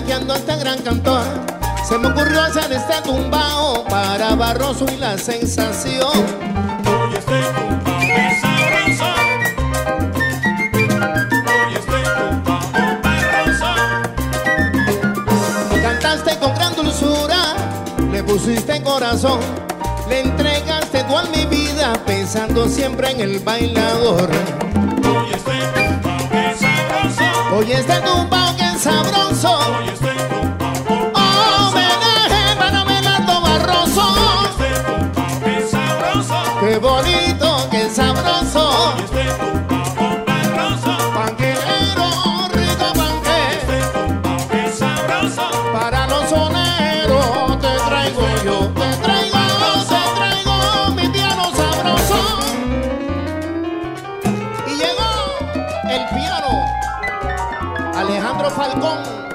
[0.00, 1.22] Homenajeando a esta gran cantor,
[1.86, 6.10] se me ocurrió hacer este tumbao para Barroso y la sensación.
[15.82, 17.54] Cantaste con gran dulzura,
[18.10, 19.40] le pusiste corazón,
[20.08, 24.30] le entregaste tu alma y vida pensando siempre en el bailador.
[25.12, 26.90] Oye este tumbao que es sabroso.
[27.50, 28.50] Abelardo Barroso.
[28.50, 29.29] Qué bonito, qué sabroso.
[41.14, 42.08] Panquero,
[42.52, 43.38] rico panque.
[45.72, 49.38] Para los soneros te traigo yo, te traigo,
[49.88, 52.20] te traigo mi piano sabroso.
[54.66, 55.10] Y llegó
[55.88, 56.50] el piano.
[57.96, 59.29] Alejandro Falcón.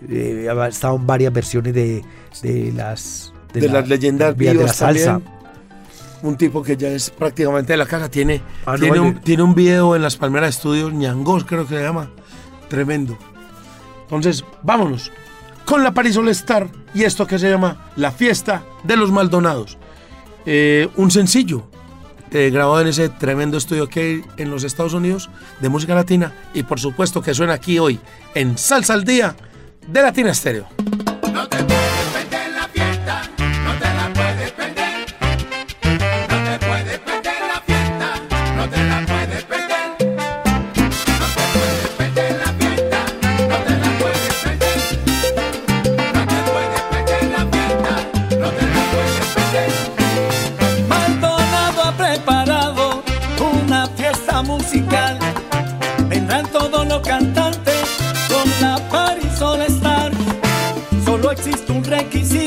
[0.08, 2.02] eh, en varias versiones de,
[2.42, 3.32] de las...
[3.52, 5.04] de, la- las leyendas vivas de la salsa.
[5.12, 5.36] también.
[6.22, 8.08] Un tipo que ya es prácticamente de la casa.
[8.10, 11.66] Tiene, Ah, no, tiene, un, de- tiene un video en las Palmeras Estudios, Ñangos creo
[11.68, 12.10] que se llama.
[12.68, 13.16] Tremendo.
[14.04, 15.12] Entonces, vámonos
[15.66, 19.76] con la Paris All Star y esto que se llama La Fiesta de los Maldonados.
[20.46, 21.68] Eh, un sencillo
[22.30, 25.28] eh, grabado en ese tremendo estudio que hay en los Estados Unidos
[25.60, 27.98] de música latina y por supuesto que suena aquí hoy
[28.34, 29.36] en Salsa al Día
[29.86, 30.66] de Latina Estéreo.
[61.86, 62.45] Requisito,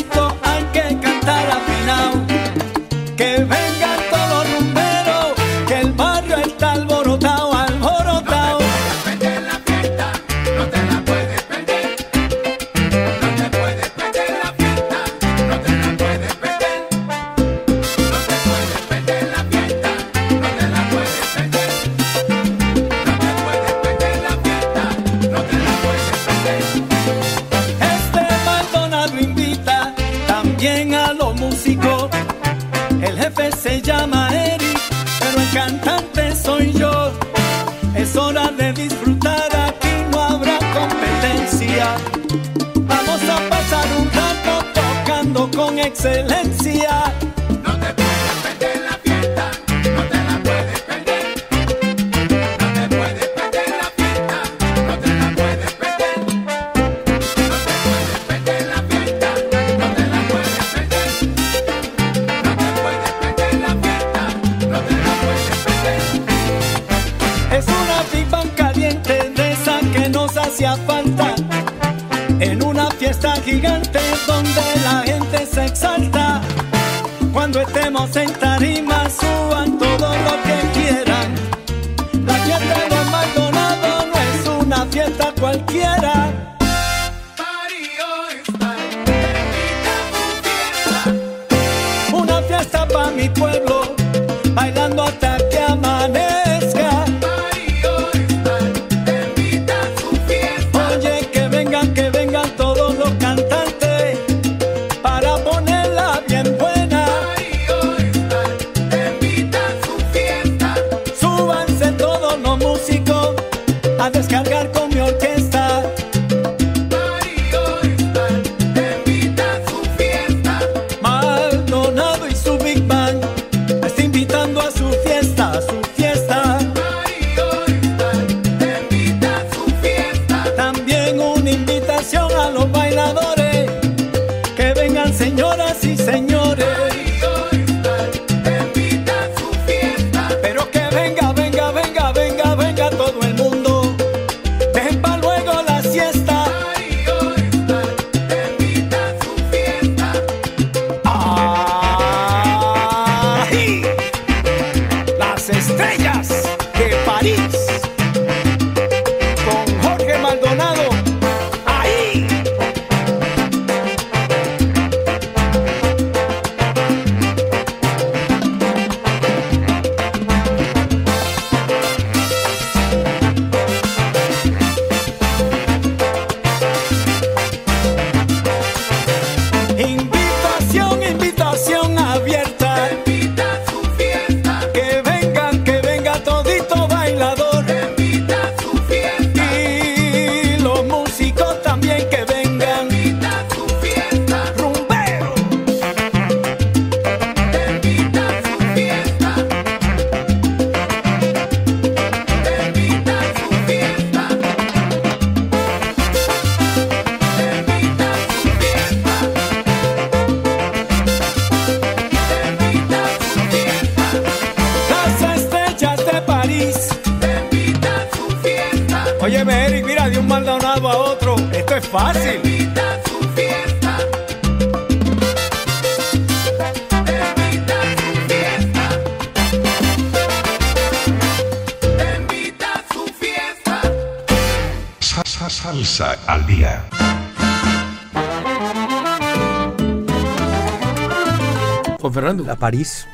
[132.35, 133.38] a los bailadores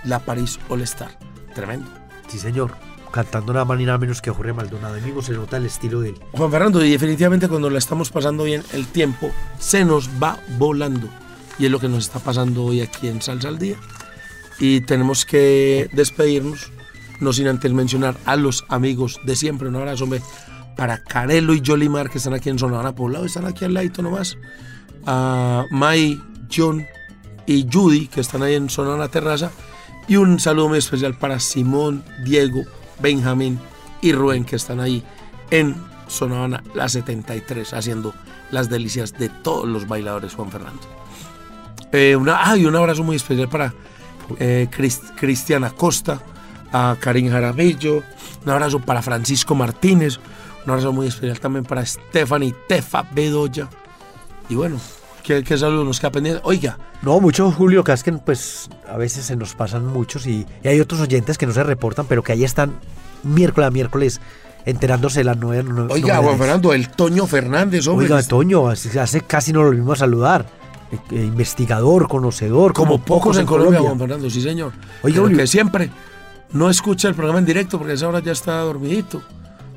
[0.05, 1.17] La París All Star.
[1.53, 1.89] Tremendo.
[2.27, 2.71] Sí, señor.
[3.11, 4.99] Cantando nada más ni nada menos que Jorge Maldonado.
[4.99, 6.19] Mismo se nota el estilo de él.
[6.33, 11.07] Juan Fernando, y definitivamente cuando la estamos pasando bien, el tiempo se nos va volando.
[11.57, 13.77] Y es lo que nos está pasando hoy aquí en Salsa al Día.
[14.59, 16.71] Y tenemos que despedirnos,
[17.21, 19.69] no sin antes mencionar a los amigos de siempre.
[19.69, 20.21] Un abrazo hombre,
[20.75, 24.37] para Carelo y Jolimar, que están aquí en Sonora Poblado, están aquí al ladito nomás.
[25.05, 26.21] A Mai,
[26.53, 26.85] John
[27.45, 29.51] y Judy, que están ahí en Sonora Terraza.
[30.07, 32.63] Y un saludo muy especial para Simón, Diego,
[32.99, 33.59] Benjamín
[34.01, 35.03] y Rubén, que están ahí
[35.49, 35.75] en
[36.07, 38.13] Sonora La 73, haciendo
[38.51, 40.81] las delicias de todos los bailadores, Juan Fernando.
[41.91, 43.73] Eh, una, ah, y un abrazo muy especial para
[44.39, 46.19] eh, Cris- Cristiana Costa,
[46.71, 48.03] a Karin Jaramillo,
[48.43, 50.19] un abrazo para Francisco Martínez,
[50.65, 53.67] un abrazo muy especial también para Stephanie Tefa Bedoya.
[54.49, 54.77] Y bueno,
[55.25, 56.41] ¿Qué, qué saludo nos queda pendiente?
[56.43, 60.67] Oiga, No, mucho Julio, que que pues a veces se nos pasan muchos y, y
[60.67, 62.73] hay otros oyentes que no se reportan, pero que ahí están
[63.23, 64.21] miércoles a miércoles
[64.65, 65.63] enterándose de las nueve.
[65.63, 66.37] no- oiga, Juan.
[66.37, 68.05] Fernando, el Toño Fernández, hombre.
[68.05, 70.45] Oiga, Toño, hace casi no lo volvimos a saludar.
[70.91, 74.73] Eh, eh, investigador, conocedor, como pocos en Colombia, Juan Fernando, sí, señor.
[75.01, 75.37] Oiga, Julio.
[75.37, 75.89] que siempre
[76.51, 79.21] no escucha el programa en directo porque a esa hora ya está dormidito.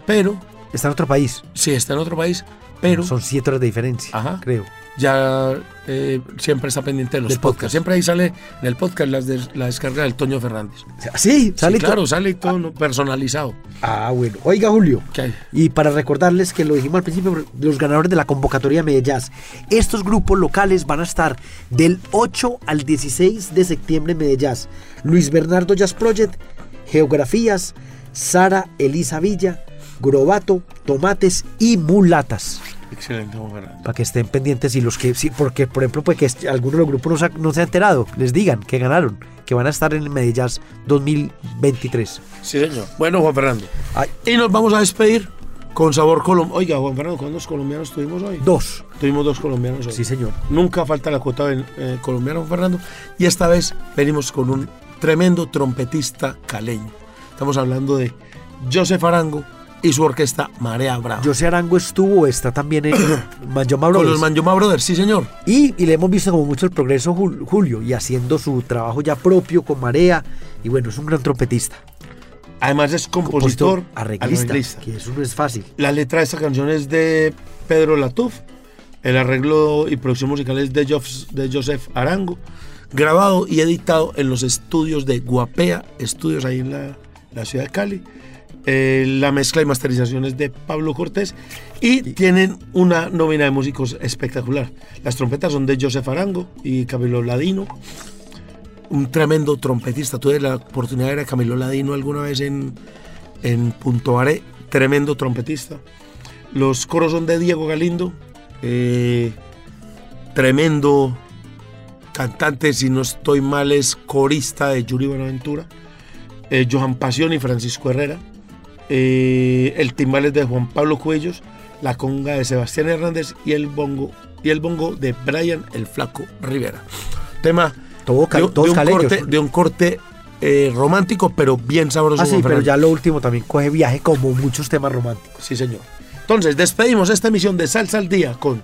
[0.07, 0.39] Pero.
[0.73, 1.43] Está en otro país.
[1.55, 2.45] Sí, está en otro país,
[2.83, 3.03] pero.
[3.03, 4.65] Son siete horas de diferencia, creo.
[4.99, 5.55] Ya
[5.87, 7.43] eh, siempre está pendiente de los podcasts.
[7.43, 7.71] podcast.
[7.71, 8.27] Siempre ahí sale
[8.61, 10.81] en el podcast las de- la descarga del Toño Fernández.
[11.15, 12.07] Sí, sale claro, todo.
[12.09, 12.73] sale todo ¿no?
[12.73, 13.55] personalizado.
[13.81, 14.37] Ah, bueno.
[14.43, 15.01] Oiga, Julio.
[15.13, 15.35] ¿Qué hay?
[15.53, 19.31] Y para recordarles que lo dijimos al principio, los ganadores de la convocatoria Medellaz.
[19.71, 21.37] Estos grupos locales van a estar
[21.71, 24.69] del 8 al 16 de septiembre en Medellaz.
[25.05, 26.35] Luis Bernardo Jazz Project,
[26.89, 27.75] Geografías,
[28.13, 29.65] Sara Elisa Villa,
[30.01, 32.61] Grobato, Tomates y Mulatas.
[32.93, 33.83] Excelente, Juan Fernando.
[33.83, 36.79] Para que estén pendientes y los que, sí, porque por ejemplo, pues que algunos de
[36.79, 39.67] los grupos no se, ha- no se han enterado, les digan que ganaron, que van
[39.67, 42.21] a estar en el Medellaz 2023.
[42.43, 42.87] Sí, señor.
[42.99, 43.65] Bueno, Juan Fernando.
[44.27, 45.29] Y nos vamos a despedir
[45.75, 46.59] con sabor colombiano.
[46.59, 48.41] Oiga, Juan Fernando, ¿cuántos colombianos tuvimos hoy?
[48.45, 48.85] Dos.
[49.01, 49.93] Tuvimos dos colombianos hoy.
[49.93, 50.31] Sí, señor.
[50.51, 52.79] Nunca falta la cuota de, eh, colombiano, Juan Fernando.
[53.19, 54.69] Y esta vez venimos con un
[55.01, 56.91] tremendo trompetista caleño.
[57.31, 58.13] Estamos hablando de
[58.73, 59.45] Joseph Arango
[59.83, 61.23] y su orquesta Marea Brava.
[61.23, 62.95] José Arango estuvo, está también en
[63.53, 64.11] Manjoma Con Brothers.
[64.11, 65.27] los Manjoma Brothers, sí, señor.
[65.47, 69.01] Y, y le hemos visto como mucho el progreso Jul- Julio y haciendo su trabajo
[69.03, 70.25] ya propio con Marea.
[70.65, 71.77] Y bueno, es un gran trompetista.
[72.61, 74.81] Además es compositor, arreglista, arreglista.
[74.81, 75.65] que eso no es fácil.
[75.77, 77.33] La letra de esta canción es de
[77.69, 78.35] Pedro Latuf.
[79.05, 82.37] El arreglo y producción musical es de, de Joseph Arango.
[82.93, 86.97] Grabado y editado en los estudios de Guapea, estudios ahí en la,
[87.33, 88.03] la ciudad de Cali.
[88.71, 91.35] Eh, la mezcla y masterización es de Pablo Cortés.
[91.81, 94.71] Y tienen una nómina de músicos espectacular.
[95.03, 97.67] Las trompetas son de Joseph Arango y Camilo Ladino.
[98.91, 100.19] Un tremendo trompetista.
[100.19, 102.75] Tuve la oportunidad de ver a Camilo Ladino alguna vez en,
[103.43, 104.43] en Punto Are.
[104.69, 105.79] Tremendo trompetista.
[106.53, 108.13] Los coros son de Diego Galindo.
[108.61, 109.33] eh,
[110.35, 111.17] tremendo
[112.13, 115.67] cantante, si no estoy mal, es corista de Yuri Buenaventura.
[116.51, 118.19] eh, Johan Pasión y Francisco Herrera.
[118.89, 121.43] Eh, el timbal es de Juan Pablo Cuellos.
[121.83, 124.11] La conga de Sebastián Hernández y el bongo
[124.43, 126.83] y el bongo de Brian el Flaco Rivera.
[127.43, 127.73] Tema
[128.05, 130.01] Todo de, un- de corte, de un corte
[130.41, 132.23] eh, romántico, pero bien sabroso.
[132.23, 135.45] Ah, sí, pero ya lo último también coge viaje como muchos temas románticos.
[135.45, 135.81] Sí, señor.
[136.21, 138.61] Entonces, despedimos esta emisión de Salsa al Día con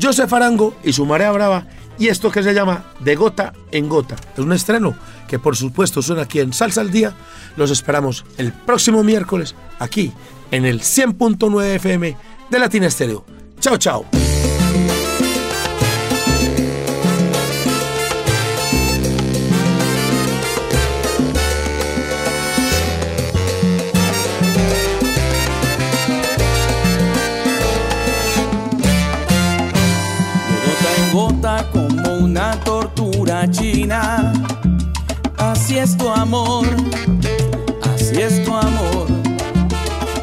[0.00, 1.66] Joseph Arango y su Marea Brava
[1.98, 4.16] y esto que se llama De Gota en Gota.
[4.34, 4.94] Es un estreno
[5.28, 7.14] que por supuesto suena aquí en Salsa al Día.
[7.56, 10.12] Los esperamos el próximo miércoles aquí
[10.50, 12.16] en el 100.9 FM
[12.50, 13.24] de Latina Estéreo.
[13.60, 14.35] Chao, chao.
[31.72, 34.34] Como una tortura china.
[35.38, 36.66] Así es tu amor,
[37.94, 39.06] así es tu amor.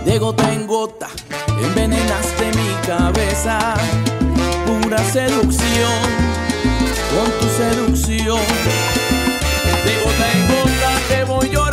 [0.06, 1.08] De gota en gota
[1.64, 3.74] envenenaste mi cabeza.
[4.68, 6.04] Pura seducción,
[7.12, 8.46] con tu seducción.
[9.86, 11.73] De gota en gota te voy llorando